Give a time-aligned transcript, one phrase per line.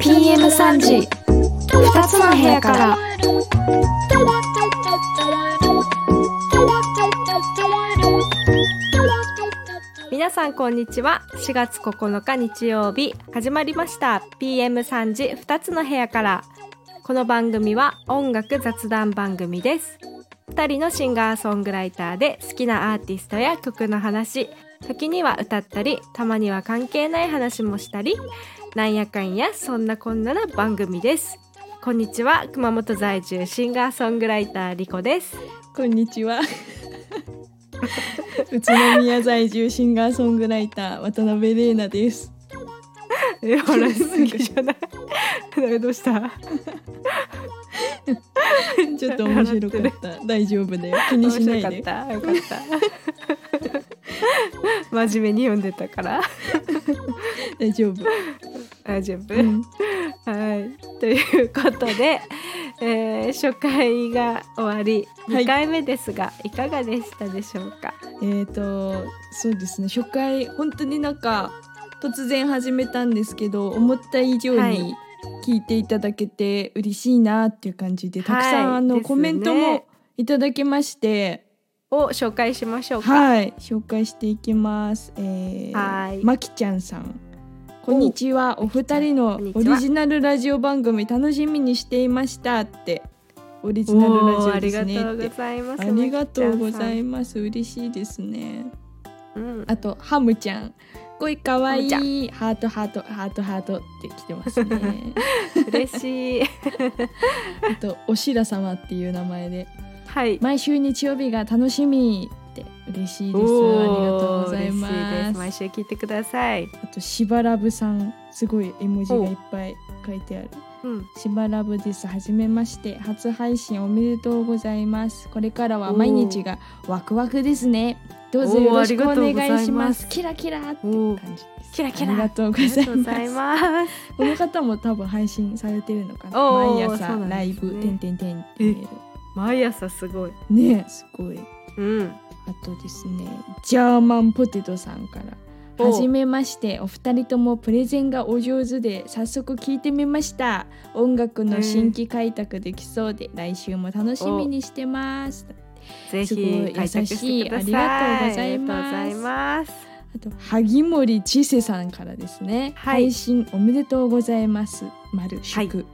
[0.00, 1.08] PM3 時
[1.70, 2.98] 2つの部屋から
[10.10, 16.44] 皆さんこんにちは4月9日日曜日始まりました PM3 時2つの部屋から
[17.02, 19.98] この番組は音楽雑談番組です
[20.52, 24.48] 2人のシンガーソングライターで好きなアーティストや曲の話
[24.86, 28.14] 時には歌ったりたまには関係ない話もしたり
[28.76, 31.38] なんやかんやそんなこんなな番組です
[31.82, 35.36] こんにちは熊本在住シンガーソングライターリコです
[35.74, 36.40] こんにちは。
[38.52, 42.32] 宇都宮在住シンガーソングライター渡辺玲奈です。
[43.42, 44.76] え笑いすぎじゃない？
[45.82, 46.30] どうした？
[48.98, 50.26] ちょっと面白かった。
[50.26, 50.96] 大丈夫だよ。
[51.10, 51.68] 気にしないで。
[51.68, 52.12] 面白かった。
[52.12, 53.84] よかった。
[54.90, 56.20] 真面目に読んでたから。
[57.58, 58.04] 大丈夫。
[58.84, 59.62] 大丈夫、うん。
[60.24, 60.98] はい。
[61.00, 62.20] ということで、
[62.80, 65.08] えー初回が終わり。
[65.32, 65.44] はい。
[65.44, 67.94] 2回目ですが、い、かがでしたでしょうか？
[68.22, 69.88] えっ、とそうですね。
[69.88, 71.52] 初回本当になんか
[72.02, 74.78] 突然始めたんですけど、思った以上はい。
[74.78, 74.94] に
[75.44, 79.84] 聞いていただけて嬉しいなっていう感じで、たくさん、はいあのコメントも
[80.16, 81.44] いただけまして。
[81.90, 85.12] を紹介しましょうか、はい、紹介していきます。
[85.16, 87.20] えはいー、まきちゃんさん。
[87.82, 88.60] こんにちは。
[88.60, 93.02] お二人のオリジナルラジオ番組楽しみにしていましたって。
[93.62, 95.28] オリジナルラジオですりがとうご。
[95.28, 97.38] ざいますありがとうございまます。
[97.38, 98.66] 嬉しいですね。
[99.34, 100.74] す、うん、あとハムちゃん。
[101.24, 102.28] こいかわいい。
[102.28, 105.14] ハートハートハートハートって来てますね。
[105.68, 106.42] 嬉しい
[107.64, 109.66] あとおしら様っていう名前で。
[110.06, 113.42] はい毎週日曜日が楽しみって嬉しいです。
[113.42, 113.50] ありが
[114.20, 115.38] とうございます。
[115.38, 119.74] 毎週聞いてくださいあとしばらぶさんすごい絵文字がいっぱい
[120.06, 120.50] 書いてある
[120.84, 121.08] うん。
[121.16, 122.06] しばらぶです。
[122.06, 122.98] はじめまして。
[122.98, 125.28] 初配信おめでとうございます。
[125.30, 127.96] これからは毎日がワクワクですね。
[128.30, 130.06] どうぞよろしくお願いします。
[130.08, 132.12] キラキラって感じキラキラ。
[132.12, 133.56] ありがとうございま
[133.86, 134.14] す。
[134.16, 136.52] この方も多分配信されてるのかな。
[136.52, 138.86] 毎朝ライブてんてんてんって見え
[139.34, 140.32] 毎朝すごい。
[140.50, 141.40] るねすごい。
[141.78, 142.12] うん。
[142.46, 143.26] あとですね
[143.62, 145.24] ジャーマンポテトさんから。
[145.24, 145.43] お
[145.78, 146.80] はじめまして。
[146.80, 150.66] お二人ともプレゼンがお上手で早速聞いてみました。
[150.94, 155.46] 音楽の新規開拓できそうで、来週も楽しみにしてます。
[156.10, 157.50] ぜひ開拓してください優しい。
[157.50, 158.96] ありがとうございます。
[158.96, 159.72] ありがとうございます。
[160.14, 163.04] あと萩森千世さんからですね、はい。
[163.04, 164.84] 配信おめでとうございます。
[165.12, 165.84] 丸祝、はい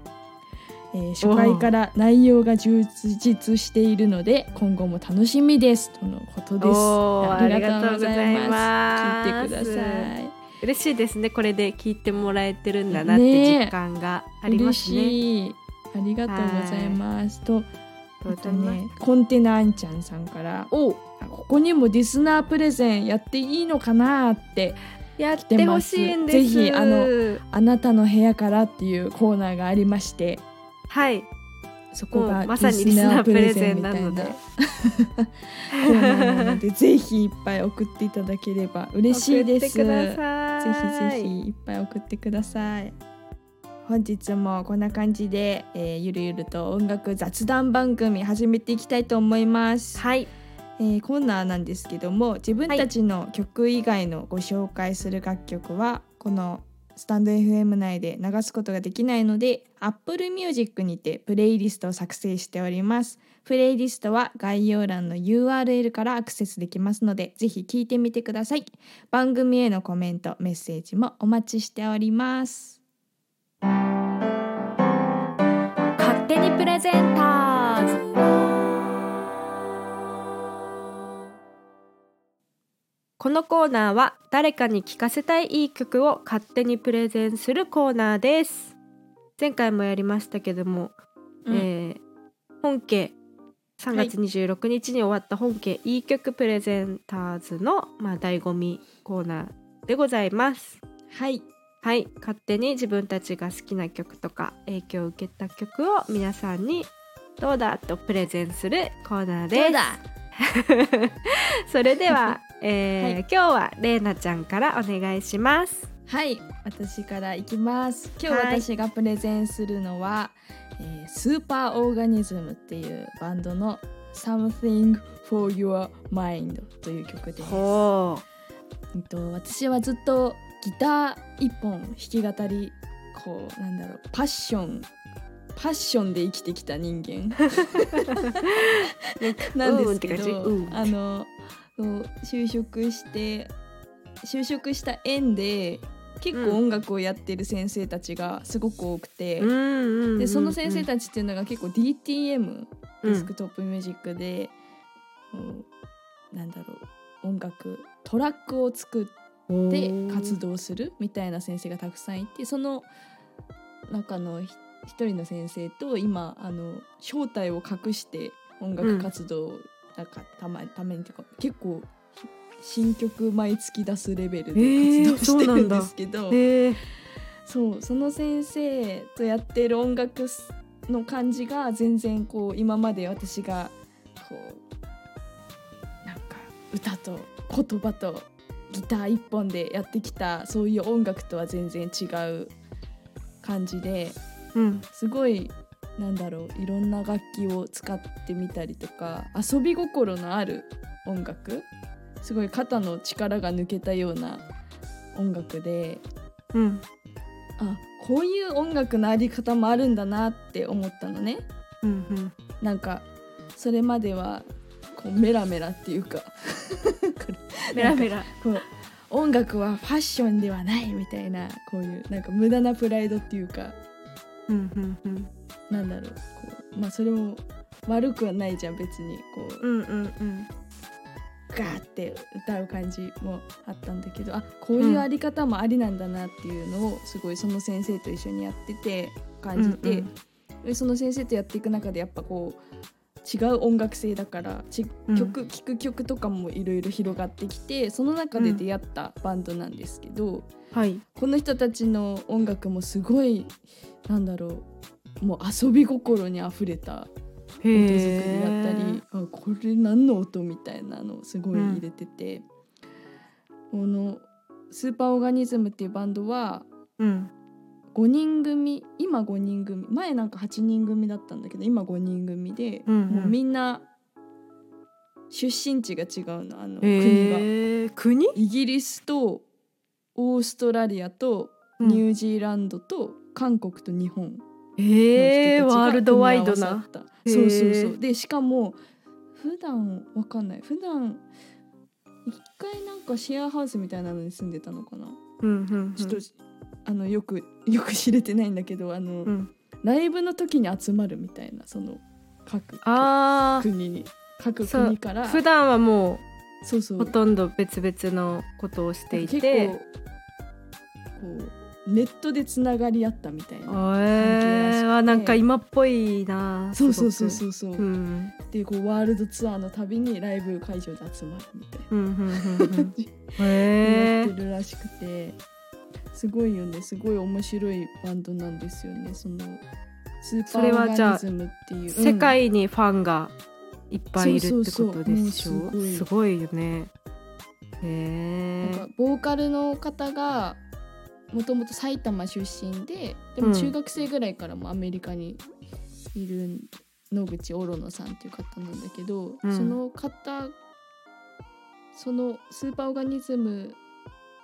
[0.92, 6.68] えー初回から内容が充実しているので今後も楽しみですとのことです。
[6.68, 9.30] ありがとうございます。
[9.30, 10.30] 聞いてください。
[10.62, 11.30] 嬉しいですね。
[11.30, 15.00] これで聞いてもらえてるんだなって実感がありますね。
[15.00, 15.54] 嬉しい。
[15.96, 17.40] ありがとうございます。
[17.40, 17.62] と
[18.24, 24.74] あとねコンテナあんちゃんさんからおあここにもリスナープレゼンやっていいのかなって
[25.16, 26.50] やってほしいんです。
[26.52, 30.38] ぜひあのあなたの部屋からっていうコーナーがありまして
[30.90, 31.24] はい。
[31.92, 33.94] そこがまさにリスナープレゼンな。
[33.94, 34.24] ので。
[35.92, 39.76] なのでぜひいっぱい送っていただければ嬉しいです。
[39.76, 39.86] ぜい。
[39.86, 42.92] ひぜひいっぱい送ってください。
[43.88, 50.28] 本日もこんな感じで、えーゆるゆると音楽雑談番組始めていきたいと思います、はい。
[50.78, 56.60] えーコーナーなんですけども自分たちの曲以外のご紹介する楽曲は、この
[57.00, 63.18] スタンド FM 内で流すことができないので Apple Music にてプレイリストを作成しております。
[63.42, 68.66] プレイリストは概要欄の URL からアクセスできますのでぜひ聞いてみてください。
[69.10, 72.82] 番組へのコメントメッセージもお待ちしております。
[73.62, 73.80] 勝
[76.28, 78.09] 手にプレゼンターズ。
[83.20, 88.74] このコーナーは誰かに聴かせたいいい曲を勝手にプレゼンするコーナーです。
[89.38, 90.90] 前回もやりましたけども、
[91.44, 91.54] うん。
[91.54, 92.00] えー
[92.62, 93.12] 本家
[93.78, 100.78] 3月26日に終わった本家いい曲プレゼンターズの、まあ、醍醐味コーナーでございます。
[101.10, 101.42] はい。
[101.82, 102.08] はい。
[102.20, 106.86] 勝手に自分たちが好きな曲とか影響を受けた曲を皆さんに
[107.38, 109.72] どうだとプレゼンするコーナーで
[111.66, 111.68] す。
[111.72, 113.20] それでは、えーはい。
[113.20, 115.88] 今日はれいなちゃんからお願いします。
[116.06, 116.40] はい。
[116.64, 118.10] 私からいきます。
[118.20, 120.30] 今日はい私がプレゼンするのは、
[120.80, 123.78] えースーパーオーガニズムっていうバンドの
[124.12, 127.42] Something for Your Mind という曲です。
[127.44, 128.18] ほ
[128.94, 128.98] う。
[128.98, 130.34] んと私はずっと
[130.64, 132.72] ギター一本弾き語り
[133.24, 134.82] こうなんだろうパッション
[135.56, 137.28] パッションで生きてきた人間。
[139.54, 140.74] なんですけど、うん。
[140.74, 141.26] あの
[141.80, 143.48] そう就職して
[144.24, 145.80] 就職した縁で
[146.20, 149.40] 結構音楽をやってる先生たちがすごく多くて。
[150.18, 152.66] でその先生たちっていうのが結構 DTM
[153.02, 154.50] うんデスクトップミュージックで、
[155.32, 155.64] うん
[156.34, 156.74] なんだろ
[157.24, 162.84] う音楽トラックを作って活動するみたいな先生がたくさんいてその
[163.90, 164.54] 中のひ
[164.86, 169.52] 一人の先生と今あの正体を隠して音楽活動を
[169.96, 171.82] なんかたまためにか結構
[172.62, 176.76] 新曲毎月出すレベルで活動してるんですけど、へえ。
[177.46, 180.26] そうその先生とやってる音楽
[180.88, 183.70] の感じが全然こう今まで私が
[184.28, 186.36] こうなんか
[186.72, 187.18] 歌と
[187.50, 188.22] 言葉と
[188.70, 192.48] ギター一本でやってきたそういう音楽とは全然違う
[193.42, 194.12] 感じで
[194.54, 194.80] うん。
[194.92, 195.50] すごい
[196.00, 200.64] なんだろういろんな楽器を使ってみたりとか遊び心のある
[201.06, 201.62] 音楽
[202.22, 204.38] すごい肩の力が抜けたような
[205.16, 205.98] 音楽で
[206.54, 206.80] うん。
[207.58, 207.76] あ
[208.06, 211.38] こういう音楽のあり方もあるんだなって思ったのね
[211.82, 212.32] うんうん。
[212.62, 213.02] なんか
[213.54, 214.42] それまでは
[214.96, 216.22] こうメラメラっていうか
[217.76, 218.24] メラメラ。
[218.42, 218.60] こう
[219.10, 223.74] 音楽はファッションではないみたいなこういうなんか無駄なプライドっていうか
[224.48, 225.28] うんうんうん。
[225.70, 226.18] なんだろうこ
[226.76, 227.36] うまあそれも
[227.88, 230.48] 悪くはないじゃん別にこううんうんうん。
[231.50, 232.14] ガーって
[232.46, 239.08] 歌う感じもあったんだけどあこういうあり方もありなんだなっていうのをすごいその先生と一緒にやってて
[239.40, 240.04] 感じて、
[240.64, 251.00] でその先生とやっていく中でやっぱこう違う音楽性だからちうん曲聴く曲とかもいろいろ広がってきてその中で出会ったバンドなんですけど、はい。
[251.14, 253.44] この人たちの音楽もすごい
[254.08, 254.62] なんだろう
[255.22, 257.08] もう遊び心にあふれた
[257.48, 262.42] 音作りだったりあこれ何の音みたいなのをすごい入れてて、
[263.70, 264.18] この
[264.70, 266.62] スーパーオーガニズムっていうバンドは
[266.98, 267.30] うん。
[267.92, 273.82] 5人組今5人組前なんか8人組だったんだけど今5人組で、うんうんもうみんな
[275.28, 277.94] 出身地が違うのあの国が。
[277.94, 278.26] 国？
[278.36, 279.42] イギリスと
[280.14, 284.38] オーストラリアとニュージーランドと韓国と日本
[284.80, 285.60] へえ。
[285.60, 286.86] の人たちがワールドワイドな
[287.26, 288.74] そうそうそうでしかも
[289.42, 291.16] 普段わかんない普段
[292.26, 295.06] 一回なんかシェアハウスみたいなのに住んでたのかな、
[295.40, 295.94] うんうんうん。
[295.94, 296.16] ちょっと
[296.84, 299.50] あのよく よく知れてないんだけどあの、うん。
[299.84, 301.98] ライブの時に集まるみたいなその
[302.44, 304.04] 各あ国に
[304.38, 305.28] 各国からあ。
[305.28, 306.18] 普段はも
[306.62, 309.68] そうそううほとんど別々のことをしてい結て。
[309.68, 309.80] 構こ
[311.22, 311.59] う
[311.90, 313.74] ネットでつながり合ったみたいなえ関
[314.40, 316.70] 係らしくなんか今っぽいな。
[316.74, 317.30] そうそうそうう。
[317.30, 317.52] そう。
[317.52, 318.32] そう、うん。
[318.50, 322.30] でこうワールドツアーのたびにライブ会場で集まるみたいなうんうんうんう
[322.82, 322.94] ん。
[323.38, 324.42] へやえって。
[324.42, 325.34] るらしくて。
[326.14, 326.82] すごいよね。
[326.82, 329.14] すごい面白いバンドなんですよね。
[329.14, 329.38] その
[330.22, 331.90] スーパーオーズムっていう。
[331.90, 333.30] 世界にファンが
[333.90, 335.70] いっぱいいるってことでしょ？
[335.96, 336.42] すごい。
[336.42, 336.88] よね。
[337.82, 340.56] へうんなんえかボーカルの方が
[341.32, 345.36] もともと埼玉出身ででも中学生ぐらいからもアメリカに
[346.14, 346.60] いる
[347.12, 349.56] 野口オロノさんっていう方なんだけど、うん。
[349.56, 350.48] その方
[351.92, 353.74] そのスーパーオーガニズム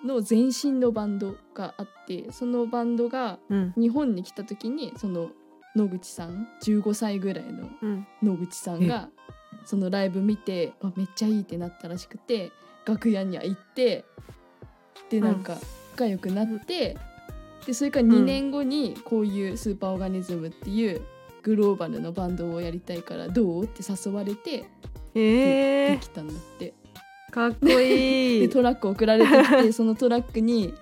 [0.05, 3.75] の前身のバンドがあってそのバンドがうん。
[3.76, 5.31] 日本に来た時にその
[5.75, 8.07] 野口さん15歳ぐらいのうん。
[8.23, 9.09] 野口さんが
[9.64, 12.52] そのライブ見てあめっちゃいいってなったらしくて
[12.85, 14.05] 楽屋には行って
[15.11, 15.57] でなんか
[15.97, 16.99] 仲良くなって、
[17.67, 21.00] でそれから2年後にこういうスーパーオーガニズムっていう
[21.43, 24.67] グローバルのバンドをやりたいからどうって誘われて
[25.15, 26.75] へえできたんだって。
[27.33, 30.73] かっこいでいトラック送られてきて そのトラックに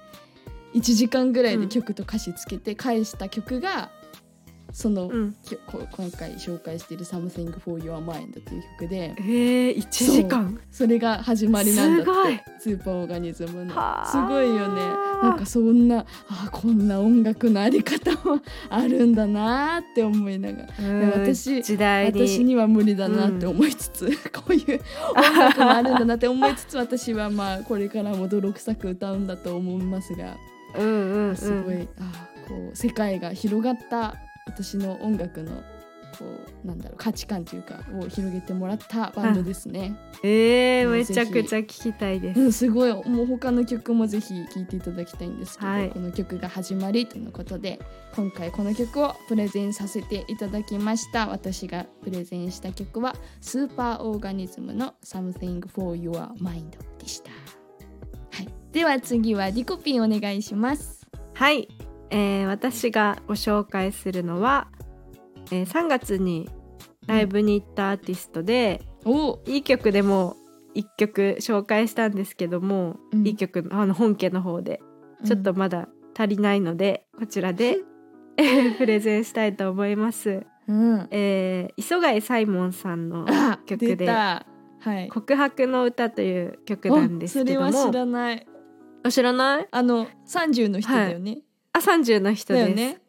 [0.75, 3.91] 1時間ぐらいで曲と歌詞つけて返した曲が
[4.75, 5.37] その、うん。
[5.93, 10.61] 今回紹介している「Something for Your Mind」っていう曲でへえ一時間。
[10.73, 12.45] それが始まりなんだって。
[12.59, 13.75] スーパーオーガニズムの。
[13.75, 14.81] はあすごいよね。
[15.23, 20.69] なんかそんなあこんな音楽のあり方もあるんだなって思いながら。
[20.81, 21.11] うん。
[21.11, 22.27] 私時代に。
[22.27, 24.81] 私には無理だなって思いつつ、 こういう
[25.17, 30.37] 音楽もあるんだなって思いつつ私はまあこれからも泥臭く歌うんだと思いますが。
[30.77, 31.37] うんうんうん。
[31.37, 35.63] すごい、あこう世界が広がった私の音楽の
[36.19, 39.97] こうなんだろう価値観というかを広げてもらったバンドですね。
[40.23, 42.41] えー、うんめちゃくちゃ聞きたいです。
[42.41, 42.93] うん、すごい。
[43.09, 45.91] もう他の曲もぜひ聴いていただきたいんですけど、はい。
[45.91, 47.81] この曲が始まりということで
[48.15, 51.29] 今回この曲をプレゼンさせていただきました。
[51.29, 61.05] 私がプレゼンした曲はスーパーオーガニズムの Something for Your Mind でした、はい、では次はリコピンお願いします。
[61.35, 61.69] はい、
[62.15, 64.69] えー私がご紹介するのは、
[65.51, 66.49] えー3月に
[67.07, 69.41] ライブに行ったアーティストで、お。
[69.47, 70.37] いい曲でも
[70.75, 73.27] 1曲紹介したんですけども、うん。
[73.27, 74.81] いい曲のあの本家の方で
[75.25, 77.79] ちょっとまだ足りないので、こちらで
[78.79, 80.47] プレゼンしたいと思います。
[80.69, 84.47] うん、えー磯貝サイモンさんのあ曲出でた。
[84.81, 87.69] はい「告白の歌」という曲なんですけども。
[87.69, 88.47] おそれは知らない。
[89.03, 89.69] あ知らない？
[89.71, 91.41] あの30の人だよね、
[91.75, 92.75] あ30の人です。
[92.75, 93.01] ね。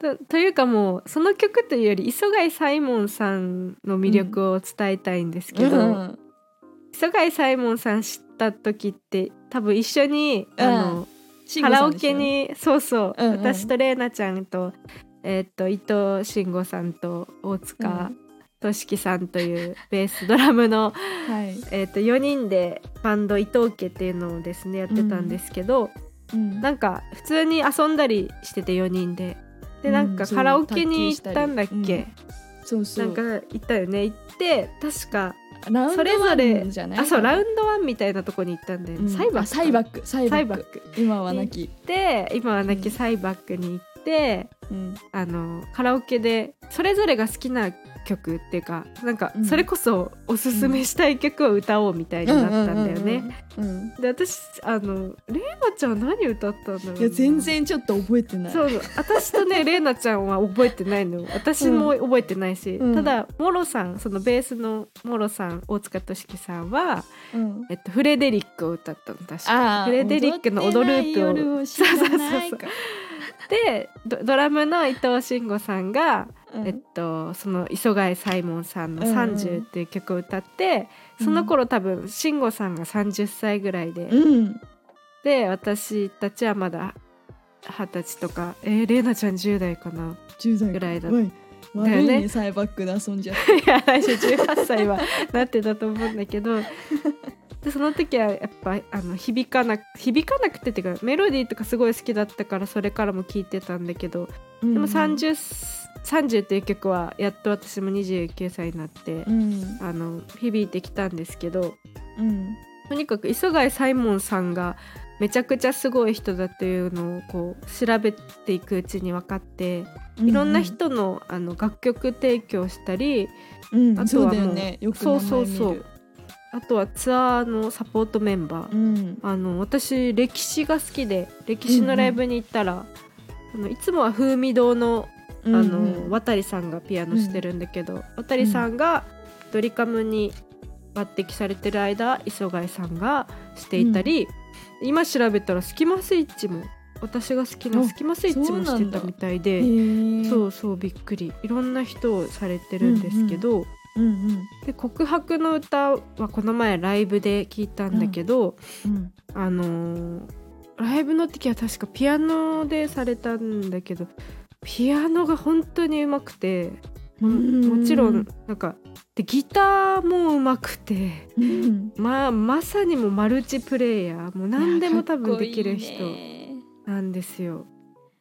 [0.00, 6.18] とというかもうその曲というより磯貝サイモンさんの魅力を伝えたいんですけど、うん
[6.92, 10.66] 磯貝サイモンさん知った時って多分一緒に、うん。
[10.66, 11.08] あの
[11.46, 13.38] 慎カラオケにそうそう、うんうん。
[13.40, 14.72] 私と玲奈ちゃんと,、
[15.22, 18.10] えーっと伊藤慎吾さんと大塚
[18.60, 20.94] 俊樹さんというベースドラムの、
[21.28, 29.36] はい、えーっと4人でバンド伊藤家っていうのをですねやってたんですけど、うんなんか普通に遊んだりしてて4人で。
[29.82, 32.08] でうんなんかカラオケに行ったんだっけ、
[32.64, 33.06] そうそう。
[33.06, 34.04] なんか行ったよね。
[34.04, 35.34] 行って確か
[35.94, 36.64] それぞれ
[36.96, 39.06] あそうラウンドワンみたいなとこに行ったんだよね、う。
[39.06, 39.38] んサイバック。
[39.40, 40.06] あサイバック。
[40.06, 40.82] サイバック。
[40.96, 42.90] 今はなき、で今はなきうん。
[42.92, 44.94] サイバックに行って、うん。
[45.12, 47.72] あのカラオケでそれぞれが好きな
[48.06, 49.44] 曲っていうかなんかうん。
[49.44, 53.46] それこそおすすめしたい曲を歌おうみたいになったんだよね。
[53.98, 58.52] で私あのレイナちゃん何歌ったんだろうないや全然ちょっと覚えてない。
[58.52, 62.94] そう私とね レイナちゃんは覚えてないの私も覚えてないし、うん。
[62.94, 67.66] ただモロさんそのベースのモロさん大塚俊樹さんは、うん。
[67.70, 72.08] えっと、フレデリックを歌ったの確あかーフレデリックの「踊ループを」踊ってを知らないか。
[72.08, 72.58] そうそうそう
[73.48, 76.66] でドドラムの伊藤慎吾さんが、うん。
[76.66, 79.16] えっと、その磯貝サイモンさんの「うんうん。
[79.16, 80.88] 30」っていう曲を歌って、
[81.22, 84.60] その頃多分慎吾さんが30歳ぐらいで、うん。
[85.24, 86.94] で私たちはまだ
[87.68, 91.30] 二十歳とかえー、レイナちゃん10代かな10代ぐらいだおい
[91.74, 92.28] だよね。
[92.28, 93.56] サイバックで遊んじゃって。
[93.58, 94.98] いや来週18歳は
[95.32, 96.60] なってたと思うんだけど
[97.66, 104.26] でその時はやっぱあの響かな響かなくてっていうかメロディーとかすごい好きだったからそれからも聴いてたんだけど
[104.62, 105.30] ででも 30,
[106.04, 109.78] 30っていう曲はやっと私も29歳になって、うん。
[109.80, 111.74] あの響いてきたんですけど
[112.18, 112.56] うん。
[112.88, 114.76] とにかく磯貝サイモンさんが
[115.18, 119.84] めちゃくちゃすごい人だっていうのをこう調べていくうちに分かって
[120.18, 123.28] いろんな人のあの楽曲提供したり
[123.72, 123.98] うん。
[123.98, 124.78] あとはもうそうね。
[124.94, 125.84] そうそう
[126.52, 129.18] あとはツアーのサポートメンバー、うん。
[129.22, 132.86] あの私歴史が好きで歴史のライブに行ったら、
[133.54, 135.08] あのいつもは風味堂の
[135.44, 136.10] あの、うん。
[136.10, 139.04] 渡さんがピアノしてるんだけど、渡さんが
[139.52, 140.32] ドリカムに
[140.94, 144.26] 抜擢されてる間磯貝さんがしていたり、
[144.82, 146.62] 今調べたらスキマスイッチも
[147.00, 149.60] 私が好きなあスキマスイッチもしてたみたいで
[150.28, 151.32] そうそうびっくり。
[151.42, 153.66] いろんな人をされてるんですけど、うん
[154.64, 155.98] で告白の歌は
[156.30, 159.12] この前ライブで聞いたんだけど、うん。
[159.34, 160.46] あのー
[160.78, 164.06] ライブの時は確かピアノでされたんだけど
[164.62, 166.70] ピアノが本当にうまくて
[167.18, 167.80] もうん。
[167.80, 168.76] もちろんなんか
[169.14, 171.92] でギターもうまくてうん。
[171.96, 176.04] まあまさにもうマルチプレイヤーもう何でも多分できる人
[176.86, 177.66] なんですよ。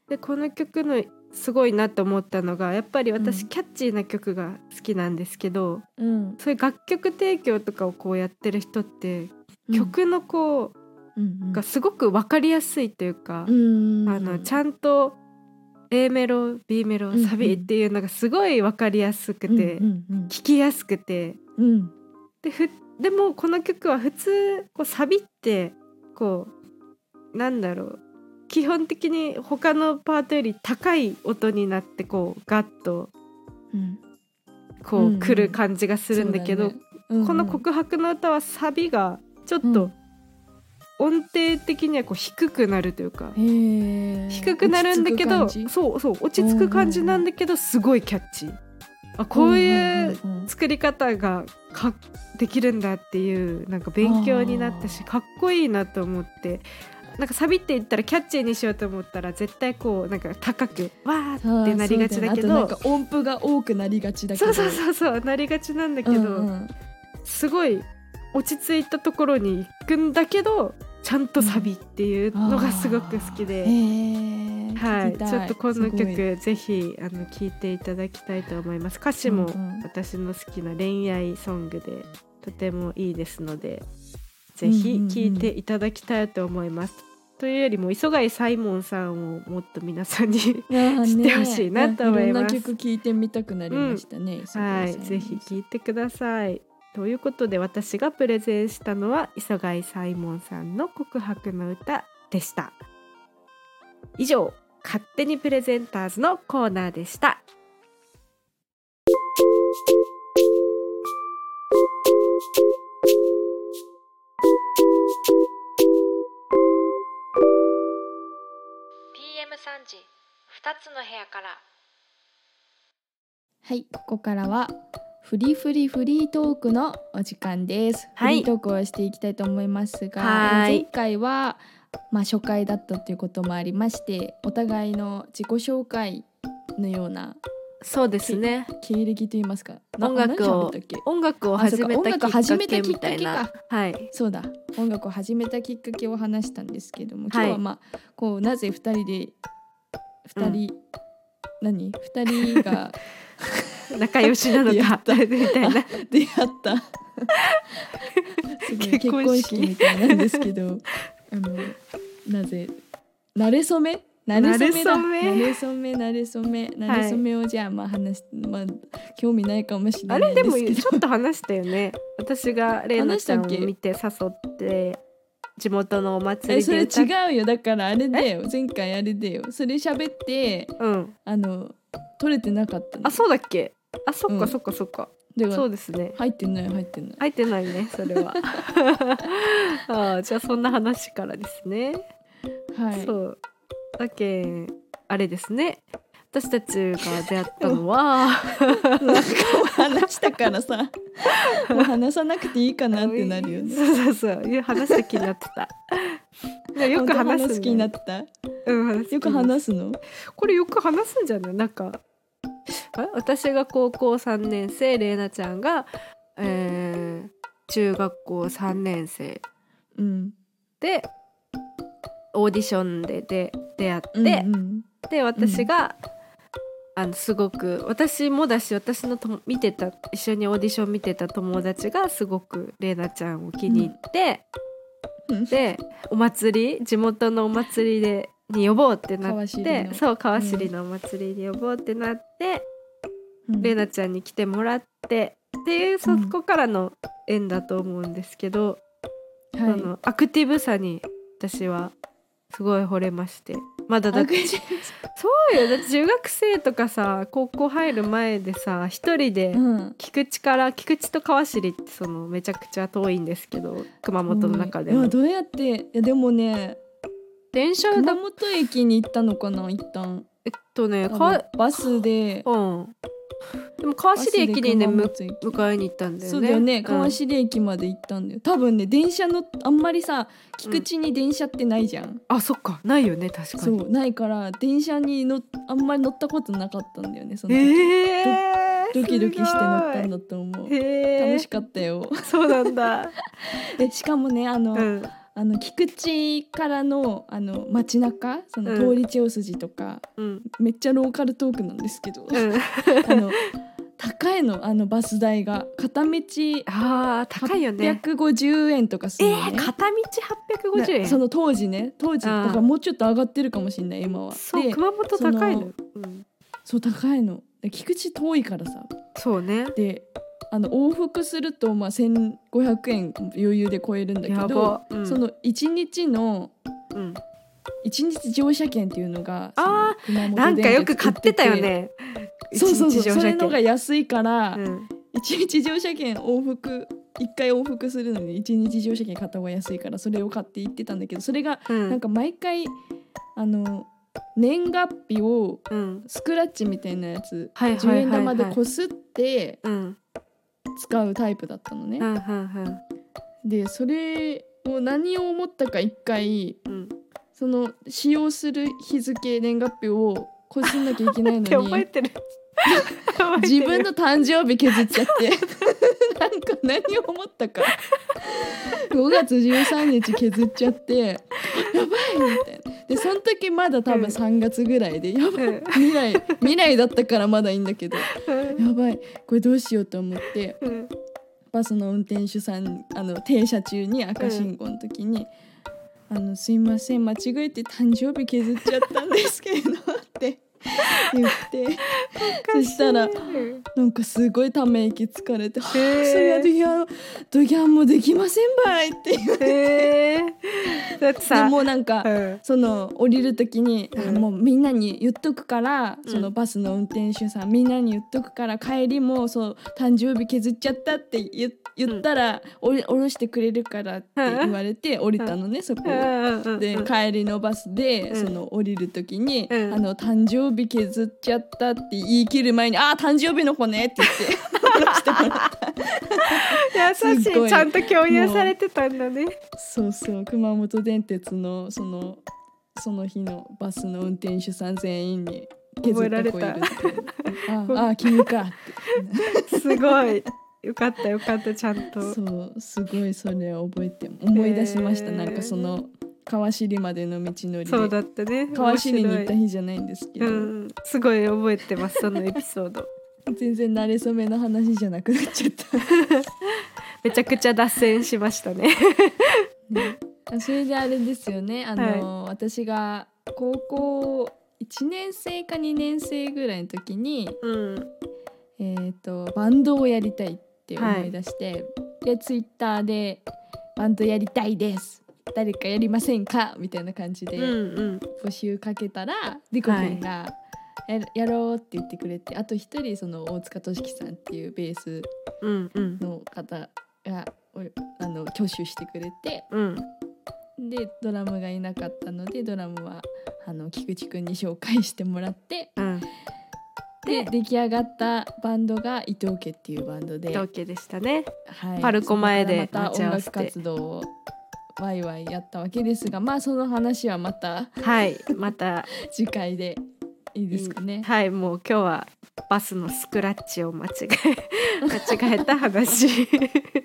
[0.08, 1.04] でこの曲の
[1.36, 3.50] すごいなと思ったのがやっぱり私うん。
[3.50, 6.36] キャッチーな曲が好きなんですけど、うん。
[6.40, 9.30] そういう楽曲提供とかをこうやってる人って
[9.72, 10.80] 曲のこう、
[11.22, 15.14] うんがすごく分かりやすいというか、うんあのちゃんと
[15.90, 17.26] A メロ B メロうんうん。
[17.26, 21.36] サビっていうのがすごい分かりやすくて、うんうん聴きやすくて。
[21.58, 21.92] うん。
[22.42, 25.74] でふでもこの曲は普通こうサビって
[26.16, 26.48] こ
[27.34, 28.00] うなんだろう
[28.48, 33.10] 基本的に他のパートより高い音になってこうガッと
[33.74, 34.00] うん。
[34.84, 35.20] こうんううん。
[35.20, 36.72] 来る感じがするんだけど、
[37.10, 39.92] この告白の歌はサビがちょっと
[40.98, 44.30] 音程的にはこう低くなるというか、へー。
[44.30, 48.46] 低くなるんだけどそうそう落ち着く感じなんだけどすごいキャッチ。
[48.46, 48.66] ー
[49.18, 51.94] あこういううんうんうん作り方がか
[52.38, 56.60] できるんだっていうなんか勉強になったしかっこいいなと思って
[57.18, 64.54] なんかサビって言ったらキャッチーにしようと思ったら絶対こうなんか高くわーってなりがちだけどねなんか音符が多くなりがちだけど。
[64.54, 66.70] そうそうそうそうなりがちなんだけど、うんうん
[67.26, 67.82] すごい
[68.36, 73.66] 落ち着いたところに行くんだけどちゃんとサビっていうのがすごく好きへで。
[73.66, 74.76] ー。
[74.76, 79.00] はい、ちょっとこの曲ぜひあの聴いていただきたいと思います。
[79.00, 79.82] 歌詞もうんうん。
[79.84, 82.06] 私の好きな恋愛ソングで
[82.42, 83.82] とてもいいですので
[84.56, 86.94] ぜひ聴いていただきたいと思います、
[87.38, 90.96] というよりも磯貝サイモンさんをもっと皆さんに知って
[91.36, 94.44] ほしいなと思いますろんな曲聴いてみたくなりましたね。
[94.54, 96.62] はい、すごぜひ聴いてください。
[96.94, 102.72] ということで私がプレゼンしたのは磯貝サイモンさんの告白の歌でした。
[104.18, 107.42] 以上勝手にプレゼンターズのコーナーでした。
[119.86, 121.50] 時2つの部屋から。
[123.64, 124.68] はい、ここからは
[125.22, 128.08] フリフリフリートークのお時間です。
[128.16, 128.36] はい。
[128.36, 130.84] フリートークをしていきたいと思いますが、はい。
[130.84, 131.58] 前回は
[132.12, 136.24] まあ初回だったということもありまして、お互いの自己紹介
[136.80, 137.36] のような
[137.86, 138.66] そうですね。
[138.82, 140.72] 経歴といいますか、な音楽を
[141.06, 143.46] 音楽を始めたきっかけみたいな。
[143.48, 144.10] かはい。
[144.12, 144.42] そうだ。
[144.78, 147.48] 音楽を始めたきっかけを話したんですけども今はい。
[147.50, 149.30] 日はまあ、こうなぜ二人で
[150.26, 150.74] 二人、
[151.62, 151.92] 何？
[152.16, 152.92] 二人が
[154.00, 155.16] 仲良しなのかやった。
[155.16, 155.86] みたいな。
[156.10, 156.84] 出会った。
[158.68, 160.78] 結結婚婚式式みたいなんですけど
[161.32, 161.56] あの
[162.28, 162.68] なぜ？
[163.38, 164.02] 慣れ初め？
[164.28, 164.96] 慣れ初めだ。
[164.96, 165.92] 慣れ初め。
[165.94, 167.36] 慣れ初め慣れ初め。
[167.36, 168.66] をじゃあまあ話しまあ
[169.18, 171.92] 興味ないかもしれあないれでもちょっと話したよね。
[172.18, 173.96] 私がレイナちゃんを見て誘
[174.28, 174.98] って
[175.58, 177.46] 地元のお祭えそれ違うよ。
[177.46, 178.44] だからあれだよ。
[178.52, 179.44] 前回あれだよ。
[179.52, 181.16] それ喋ってうん。
[181.24, 181.74] あの
[182.20, 183.08] 取れてなかったの。
[183.08, 183.74] あそうだっけ？
[184.06, 184.40] あそっうん。
[184.40, 186.14] かそっかそっか、だからそうですね。
[186.18, 187.16] 入ってない入ってない。
[187.20, 188.34] 入ってないねそれは。
[189.88, 191.94] あーじゃあそんな話からですね、
[192.78, 193.06] はい。
[193.06, 193.38] そう。
[193.98, 194.68] だけ
[195.08, 195.80] あれですね
[196.36, 198.28] 私たちが出会ったのは。
[199.02, 199.24] なんか
[199.74, 200.92] 話したからさ。
[201.70, 203.74] もう話さなくていいかなってなるよね。
[203.74, 204.62] そうそうそう。
[204.62, 205.70] 話した気になってた。
[206.78, 208.26] でよく話す好きになってた。
[208.66, 209.94] うん、よく話すの？
[210.36, 211.54] これよく話すんじゃない？
[211.54, 212.02] なんか
[212.98, 215.86] あ私が高校3年生れいなちゃんが、
[216.38, 217.30] えー
[217.68, 219.42] 中学校3年生。
[219.98, 220.34] うん。
[220.82, 221.02] で
[222.34, 224.82] オーディションでで出会って、うんうん。
[225.10, 225.96] で私が、
[226.98, 234.46] あのすごく私もだし私のとも見てた一緒にオーディション見てた友達がすごくれいなちゃんを気に入って、
[235.28, 235.46] うん。
[235.46, 235.78] で
[236.10, 242.64] お祭り地元のお祭りでに呼ぼうってなってそう川尻のお祭りに呼ぼうってなって、
[243.50, 243.62] うん。
[243.62, 246.30] れいなちゃんに来てもらってっていうそうん。
[246.30, 246.94] こからの
[247.28, 248.78] 縁だと思うんですけど、
[249.58, 249.72] はい。
[249.74, 251.02] あのアクティブさに
[251.40, 251.92] 私は
[252.52, 254.36] すごい惚れましてまだだって。
[254.48, 255.70] そうよ。
[255.70, 259.96] だって中学生とかさ高校入る前でさ一人でうん。
[259.98, 265.00] 菊池から菊池と川尻ってそのめちゃくちゃ遠いんですけど熊本の中でも。
[265.00, 266.78] いやどうやっていやでもね
[267.52, 270.26] 電車だ熊本駅に行ったのかな一旦。
[270.46, 272.44] えっとね多か分バスで。
[272.46, 272.96] うん
[273.78, 275.34] でも川尻駅で熊本駅。
[275.48, 276.32] 迎えに行ったんだよね。
[276.32, 276.80] そうだよね。
[276.80, 276.84] ん。
[276.84, 278.40] 川尻駅まで行ったんだよ。
[278.42, 282.80] 多分ね電車のあんまりさ菊池に電車ってないじゃん、あそっか。
[282.84, 290.70] ないよね確かそにうないから電車に乗っあんまり乗ったことなかったんだよねその時、えー、ドキドキして乗ったんだだと思う。
[290.70, 292.10] 楽しかったよ。
[292.24, 293.12] そうなんだ。
[293.78, 295.04] でしかもねあの、うん
[295.38, 298.80] あの菊池からのあの街中そのうん。
[298.80, 300.42] 通り千代筋とか、うん。
[300.60, 302.54] めっちゃローカルトークなんですけど、うん。
[303.12, 303.30] あの
[303.98, 305.68] 高いのあのバス代が。
[305.78, 306.10] 片道
[306.68, 308.00] あー高いよね。
[308.02, 309.96] 850円とかすえるのね、ー、片道
[310.72, 311.02] 850円？
[311.02, 311.94] なその当時ね。
[311.98, 314.32] 当時あーだからもうちょっと上がってるかもしれない今は。
[314.32, 315.74] でそう熊本高いの。
[316.64, 317.36] そう高いの。
[317.36, 318.84] で菊池遠いからさ。
[319.18, 319.66] そうね。
[319.76, 320.04] で
[320.52, 326.52] あの往復するとまあ1500円余裕で超えるんだけやどば、うん、その1日の
[326.94, 327.14] うん、
[327.84, 331.90] 一日乗車券っていうのがあなんかよく買ってたよね。
[332.54, 334.88] そうそうそうそれのが安いから、うん。
[335.14, 336.88] 一日乗車券往復
[337.20, 341.90] 一回往復するのに一日乗車券買った方が安いからそれを買って行ってたんだけどそれがうん。
[341.90, 342.66] なんか毎回
[343.36, 343.86] あの
[344.36, 346.04] 年月日をうん。
[346.08, 348.06] スクラッチみたいなやつはいはい10はいはい。
[348.06, 349.98] 円玉でこすってうん。
[350.78, 352.00] 使うタイプだったのね。
[352.00, 352.04] う。
[352.04, 352.78] んうん
[353.46, 356.90] でそれを何を思ったか一回うん。
[357.34, 361.68] その使用する日付年月日をこすんなきゃいけないのに
[363.44, 365.30] 自分の誕生日削っちゃって。
[366.20, 367.62] なんか何を思ったか。
[368.90, 371.14] 5月13日削っちゃってや
[371.74, 371.86] ばい
[372.32, 375.64] みたいなでその時まだ多分3月ぐらいでやばい。
[375.74, 377.98] 未来未来だったからまだいいんだけど。
[377.98, 379.00] やばい。
[379.26, 380.90] これどうしようと思ってうん。
[381.56, 385.26] バスの運転手さんあの停車中に赤信号の時に
[386.12, 389.74] 「あのすいません間違えて誕生日削っちゃったんですけど」っ
[390.20, 390.40] て
[391.14, 391.78] 言って。
[392.52, 396.88] そしたらうんなんかすごいため息つかれて「はあそへーれはドギャン
[397.32, 400.36] ドギャンもできませんばい」って言
[401.00, 402.40] だってもうなんかうん。
[402.44, 404.18] その降りる時に、あうん。
[404.18, 406.12] もうみんなに言っとくから、うん。
[406.12, 415.84] そのバスの運転手さんみんなに言っとくから帰りもそう誕生日削っちゃったって言言ったら、おり降ろしてくれるからって言われて降りたのね、そこ。
[415.86, 416.58] を。
[416.58, 418.28] で帰りのバスで、うん。
[418.28, 419.74] その降りる時に、うん。
[419.74, 424.24] あの誕生日削っちゃったって言い切る前に「あー誕生日の子ね」って言って
[424.68, 425.50] 降ろしてもらっ
[426.94, 427.46] た優しい。
[427.46, 429.26] いちゃんと共有されてたんだね。
[429.58, 430.26] そうそう。
[430.26, 432.18] 熊本電鉄のその
[432.80, 435.48] その日のバスの運転手さん全員に
[435.82, 436.66] 削った子いるって
[437.50, 438.46] ああ君かっ
[439.50, 439.60] て。
[439.60, 440.24] すごい。
[440.64, 442.02] よかったよかったちゃんと。
[442.14, 442.54] そう。
[442.60, 445.86] すごいそれを覚えて思い出しました、へーなんかその
[446.26, 448.48] 川尻までの道のりそうでだったね。
[448.48, 450.68] 川尻に行った面日じゃないんですけど、うん。
[450.84, 452.86] すごい覚えてますそのエピソード。
[453.38, 455.66] 全然慣れ初めの話じゃなくなっちゃった。
[457.04, 458.70] めちゃくちゃ脱線しましたね。
[459.70, 461.66] ね、あそれであれですよね。
[461.66, 464.30] あの、私が高校
[464.62, 467.88] 1年生か2年生ぐらいの時に、うん。
[468.58, 471.66] えー、とバンドをやりたいって思い出して、
[472.04, 473.22] でツイッターで
[473.76, 475.05] 「バンドやりたいです
[475.36, 478.00] 誰かやりませんか?」みたいな感じでうんうん。
[478.24, 479.14] 募集かけたら、
[479.52, 480.34] リコ君が
[480.88, 485.02] や「やろう」って言ってくれてあと一人その大塚俊樹さんっていうベース
[485.42, 486.00] うんうん。
[486.00, 486.70] の方
[487.06, 487.60] がお
[488.00, 489.76] あの挙手してくれてうん。
[490.70, 493.02] でドラムがいなかったのでドラムは
[493.46, 496.02] あの菊池くんに紹介してもらってうん。
[497.06, 504.04] で出来上がったバンドが伊藤家っていうバンドで、同期でしたねはいパルコ前でまた音楽活動を
[504.82, 508.86] ワイワイやったわけですがまあその話はまたはいまた。
[509.12, 509.78] 次回で
[510.34, 511.02] いいですかね。
[511.06, 512.08] はいもう今日は
[512.50, 514.08] バスのスクラッチを間違え
[515.18, 516.28] 間違えた話。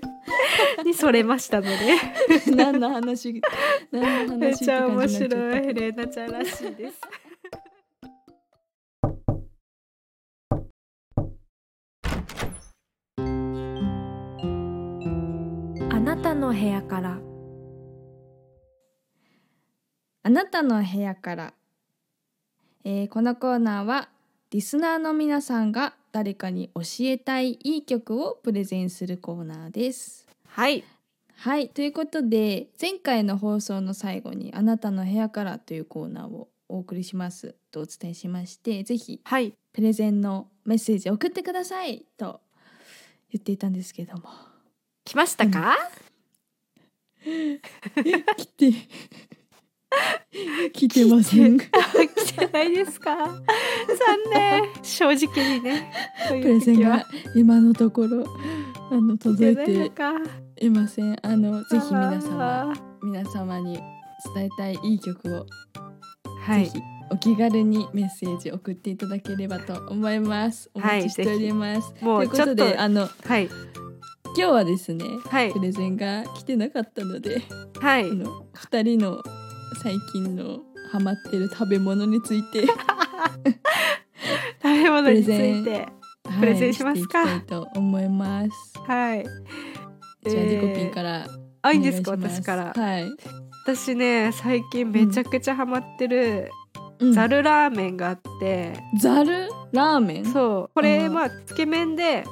[0.85, 1.97] にそれましたので。
[2.55, 3.43] 何の話
[3.91, 7.01] 何の話めっちゃ面白いヘレーナちゃんらしいです。
[15.93, 17.30] あなたの部屋から
[20.23, 21.55] あなたの部屋から、
[22.85, 24.09] えーこのコーナーは
[24.51, 30.27] リスナーの皆さんが誰かに教えたいいい曲をプレゼンするコーナーです。
[30.47, 30.85] はい。
[31.37, 31.69] はい。
[31.69, 37.55] ということで前回の放送の最後に「あなたの部屋から」というコーナーをお送りします。
[37.71, 39.55] とお伝えしましてぜひはい。
[39.73, 42.41] プレゼンのメッセージを送ってくださいと
[43.31, 44.29] 言っていたんですけども。
[45.05, 45.77] 来ましたか、
[48.37, 48.73] 来て
[50.73, 51.59] 来てません。
[51.59, 52.47] プ来て。
[52.53, 53.17] ないですか？
[53.17, 53.35] 残
[54.33, 54.63] 念。
[54.83, 55.93] 正直にね。
[56.29, 58.25] そういうレゼンが今のところ
[58.91, 60.25] あの届い来てな
[60.61, 61.17] いません。
[61.23, 63.79] あのぜひ皆様皆様に
[64.35, 65.47] 伝えたいいい曲を
[66.47, 66.67] はい。
[66.67, 66.81] ぜひ
[67.13, 70.71] お気軽にメッセージ送っていただければと思います。
[70.75, 71.93] おはい待ちしております。
[72.01, 73.49] もといううことちょっとであのはい。
[74.27, 75.53] 今日はですね、はい。
[75.53, 77.43] プレゼンが来てなかったので、
[77.81, 78.09] はい。
[78.09, 79.21] あの二人の
[79.83, 82.67] 最近のハマってる食べ物について。
[82.67, 82.75] 食
[84.63, 85.71] べ物について。
[86.25, 86.41] はい。
[86.41, 87.25] プレゼンしますか？
[87.25, 88.51] していと思います。
[88.87, 89.25] はい。
[89.25, 91.27] じゃあ、えーリコピンから
[91.63, 92.13] あいいんですか？
[92.13, 92.73] 私から。
[92.75, 93.11] はい。
[93.65, 96.51] 私ね最近めちゃくちゃハマってる
[96.99, 97.13] うん。
[97.13, 100.27] ざるラーメンがあって、ざるラーメン？
[100.27, 100.71] そう。
[100.75, 102.25] これうんまあつけ麺で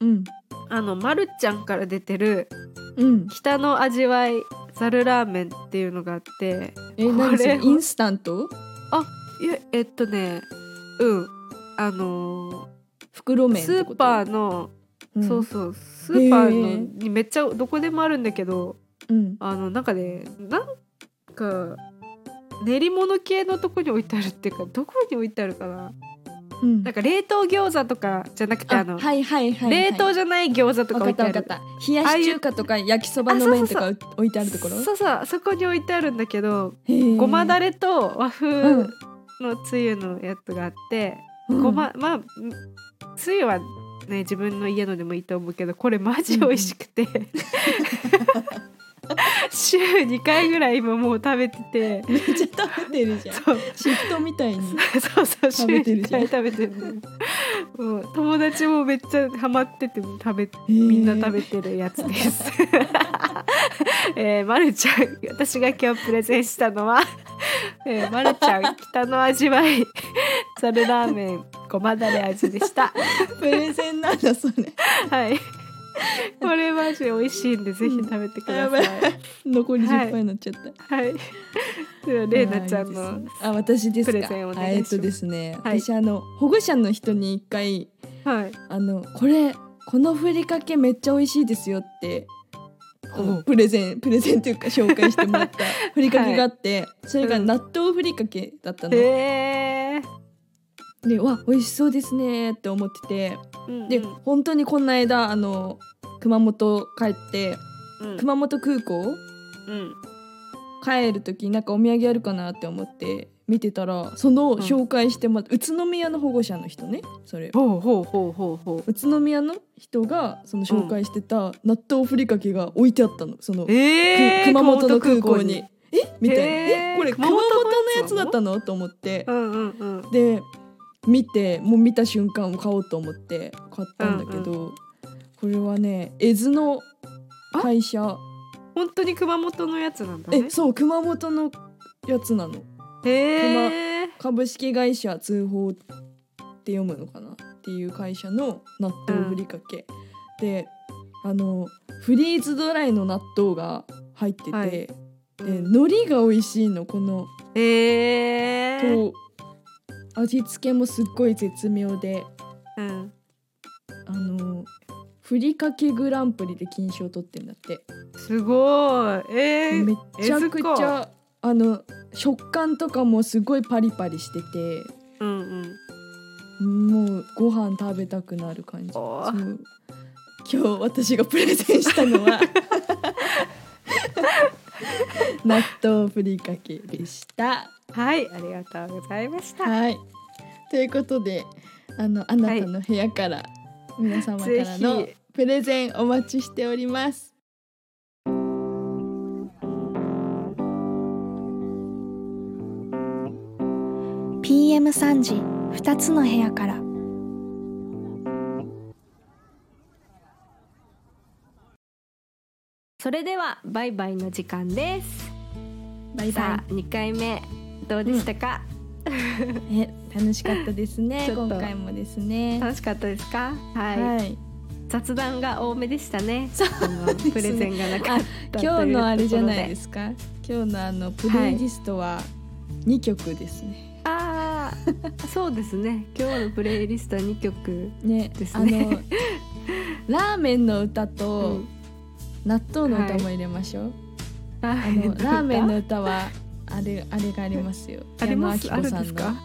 [0.00, 0.24] うん。
[0.68, 2.48] あのまるちゃんから出てる
[2.96, 3.28] うん。
[3.28, 4.34] 北の味わい
[4.78, 7.58] ざるラーメンっていうのがあってえ何それ？
[7.62, 8.48] インスタント？
[9.40, 10.40] いやえっとね
[11.00, 11.26] うん
[11.78, 12.68] あの
[13.12, 13.94] 袋麺ってこと？
[13.94, 18.76] ーパーの、うんそうそうスーパーのにめっちゃどこでもあるんだけど
[19.08, 19.36] うん。
[19.40, 20.66] あのなんかねなん
[21.34, 21.76] か
[22.66, 25.92] 練り物系のとこに置いてあるっていうかどこに置いてあるかな？
[26.62, 26.82] うん。
[26.82, 31.32] なんか冷凍餃子とかじゃなくてあの、はいはいはい、はい、冷凍じゃない餃子とか置いてある。
[31.88, 34.82] 冷やし中華とか焼きそばの麺とか置いてあるところ？
[34.82, 36.74] そうそうそこに置いてあるんだけど
[37.16, 38.90] ごまだれと和風うん
[39.40, 41.62] のつゆのやつがあって、うん。
[41.62, 42.20] ごままあ
[43.16, 43.58] つゆは
[44.08, 47.06] ね自分の家のでもいいと思うけどこれマジ美味しくて、
[49.50, 52.04] 週2回ぐらい今もう食べてて。
[52.08, 53.36] めっちゃ食べてるじゃん。
[53.36, 53.58] そう。
[53.74, 54.60] シフトみたいに。
[55.00, 56.28] そうそう週食べてる2じゃん。
[56.28, 57.02] 回食べてる。
[57.78, 58.12] もう。
[58.14, 62.44] 友達もめっちゃハマってて食べみんな食べてるやつです。
[64.16, 67.02] えー、まるちゃん私が今日プレゼンしたのは、
[67.86, 69.84] えー、まるちゃん北の味わい。
[70.60, 72.92] ざるラーメンごまだれ味でした。
[73.38, 74.72] プレゼンなんだそれ。
[75.10, 75.38] はい。
[76.40, 78.84] これマジ美味しいんでぜひ食べてください。
[79.46, 80.08] 残りはい。
[80.08, 80.54] 10杯になっちゃっ
[80.88, 81.14] た、はい。
[82.06, 82.46] ではれい。
[82.46, 84.18] なちゃんのあ私ですか。
[84.58, 85.80] えっとですね、はい。
[85.80, 87.88] 私あの保護者の人に一回
[88.24, 88.52] はい。
[88.68, 89.54] あのこれ
[89.86, 92.26] このふりかけめっちゃ美味しいですよって
[93.46, 100.02] プレゼンプレゼンというか紹介してもらった ふりかけがあって、それが納豆ふりかけだったの、へえ
[101.06, 103.38] でわ美味しそうですねって思ってて。
[103.68, 103.88] ー。
[103.88, 105.78] で本当にこの間あの
[106.20, 107.56] 熊本帰って
[108.02, 108.16] うん。
[108.18, 109.94] 熊本空港うん。
[110.84, 117.50] 帰る時なんかお土産あるかなって思って見てたらその紹介してもらった、宇都宮の保護者の人ねそれ。
[117.52, 118.84] ほうほうほうほうほう。
[118.86, 125.64] 宇都宮の人がその紹介してた納豆ふりかけが置いてあったのその、えー、く熊本の空港に。
[125.92, 125.98] え？
[126.20, 128.60] みたいな、えこれ熊熊本のやつだったの？
[128.60, 129.24] と思って。
[129.28, 130.10] うんうんうん。
[130.10, 130.42] で
[131.06, 134.74] 見てもう見た瞬間買おうと思って買ったんだけど、
[135.40, 136.80] これはね絵図の
[137.52, 138.16] 会社。
[138.74, 140.44] 本当に熊本のやつなんだね。
[140.46, 140.50] え。
[140.50, 141.50] そう熊本の
[142.06, 142.54] やつなの。
[143.04, 144.08] へえ。
[144.18, 145.74] 株式会社通報っ
[146.64, 149.86] て読むのかなっていう会社の納豆ふりかけ、
[150.40, 150.66] で
[151.24, 151.66] あの
[152.02, 154.70] フリーズドライの納豆が入ってて、はい。
[154.70, 154.90] で
[155.38, 158.80] うん海苔が美味しいのこのへえ。
[158.80, 159.12] と
[160.16, 162.24] 味付けもすっごい絶妙で
[162.76, 163.12] うん。
[164.06, 164.64] あの
[165.20, 167.80] ふりかけグランプリで金賞取ってんだって、
[168.16, 168.56] すごい。
[169.36, 171.08] えー、めっちゃくちゃ
[171.42, 171.82] あの
[172.14, 174.46] 食感とかもすごいパリパリしてて
[175.20, 175.64] うん
[176.60, 176.86] うん。
[176.86, 179.22] もうご飯食べたくなる感じ今
[180.48, 182.40] 日私がプレゼンしたのは
[185.44, 187.70] 納豆ふりかけでした。
[187.92, 189.64] はい、ありがとうございました。
[189.64, 189.96] はい
[190.70, 191.44] ということで
[191.96, 193.42] あのあなたの部屋から、
[193.98, 197.34] 皆様からのぜプレゼンお待ちしております。
[204.42, 205.34] PM3 時
[205.82, 206.80] 2つの部屋から
[213.00, 215.30] それではバイバイの時間です。
[216.16, 217.40] バイバさあ、二回目
[217.88, 218.62] どうでしたか？
[219.70, 219.80] イ。
[219.80, 222.58] え楽しかったですね今回もですね。
[222.60, 223.54] 楽しかったですか？
[223.74, 224.02] はい。
[224.02, 224.38] はい。
[224.88, 226.48] 雑談が多めでしたね。
[226.52, 226.70] そね
[227.32, 228.20] プレゼンがなかっ
[228.52, 229.88] た今日のあれじゃないですす。
[229.88, 230.12] か？
[230.48, 232.20] 今日のあのプレイリストは
[232.84, 234.00] 2曲ですね。
[234.04, 236.06] ああ、そうですね。
[236.16, 237.90] 今日のプレイリストは二曲。
[238.02, 238.86] ねですね
[240.08, 241.68] あのラーメンの歌うとん
[242.44, 243.92] 納豆の歌も入れましょう。
[244.62, 246.28] ああのラーメンの歌は
[246.76, 248.02] あれあれがありますよ。
[248.20, 248.70] あります？
[248.72, 249.36] あ矢野明子さんの。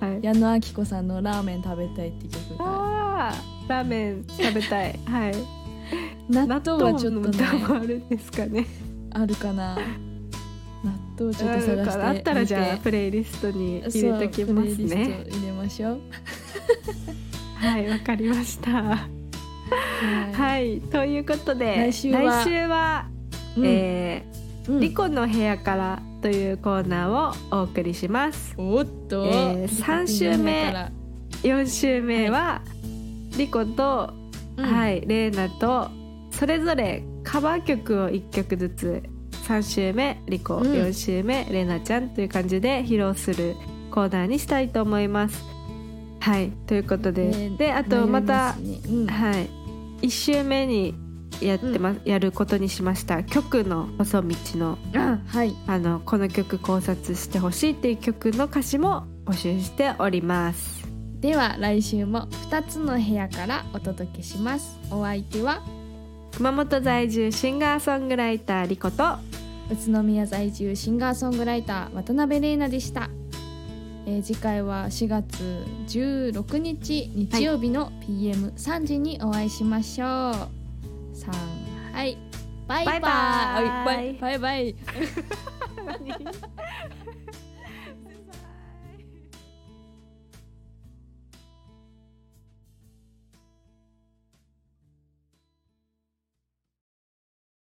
[0.00, 0.20] はい。
[0.22, 2.64] 矢野明子さんのラーメン食べたいって曲が。
[2.64, 3.34] ああ、
[3.68, 4.98] ラーメン食べたい。
[5.06, 5.34] はい。
[6.28, 8.66] 納豆はちょっとねあるんですかね？
[9.12, 9.76] あるかな。
[10.82, 15.24] 納豆ちょっと探してあったらじゃあプレイリストに入れときますプレイリスね。
[15.28, 16.00] ト入れましょう。
[17.56, 18.70] はい、わかりました。
[18.72, 18.98] は
[20.30, 20.32] い。
[20.32, 23.06] はい、ということで来週は来週は
[23.56, 28.54] うんえーうんリコの部屋からというコーナーをお送りします。
[28.58, 30.66] おっと、えー三週目。
[30.66, 30.90] から
[31.42, 32.62] 4週目は、
[33.36, 34.12] リコと、
[34.56, 34.64] うん。
[34.64, 35.90] はい、レイナと
[36.30, 39.02] それぞれカバー曲を1曲ずつ
[39.46, 40.64] 3週目リコ、うん。
[40.64, 43.56] 4週目レイナちゃんという感じで披露する
[43.90, 45.42] コーナーにしたいと思います。
[46.20, 48.80] はいということで、えーであとまた、ね。
[48.88, 49.06] うん。
[49.06, 49.48] はい、
[50.06, 50.94] 1週目に
[51.40, 53.24] やってま、やることにしました。
[53.24, 55.54] 曲の細道のあはい。
[55.66, 60.80] あのこの曲考察してほしいっていう曲の歌詞も募集しております。
[61.20, 64.78] では来週も2つの部屋からお届けします。
[64.90, 65.62] お相手は
[66.32, 69.04] 熊本在住シンガーソングライターリコと
[69.70, 73.10] 宇都宮在住シンガーソングライター渡辺玲奈でした。
[74.06, 80.32] えー次回は4月16日日曜日の PM3 時にお会いしましょう。
[80.32, 80.59] さ
[81.28, 81.34] ん。
[81.92, 82.16] はい。
[82.66, 83.00] バイバイ。
[83.00, 84.14] バイバイ。
[84.14, 84.76] バイバイ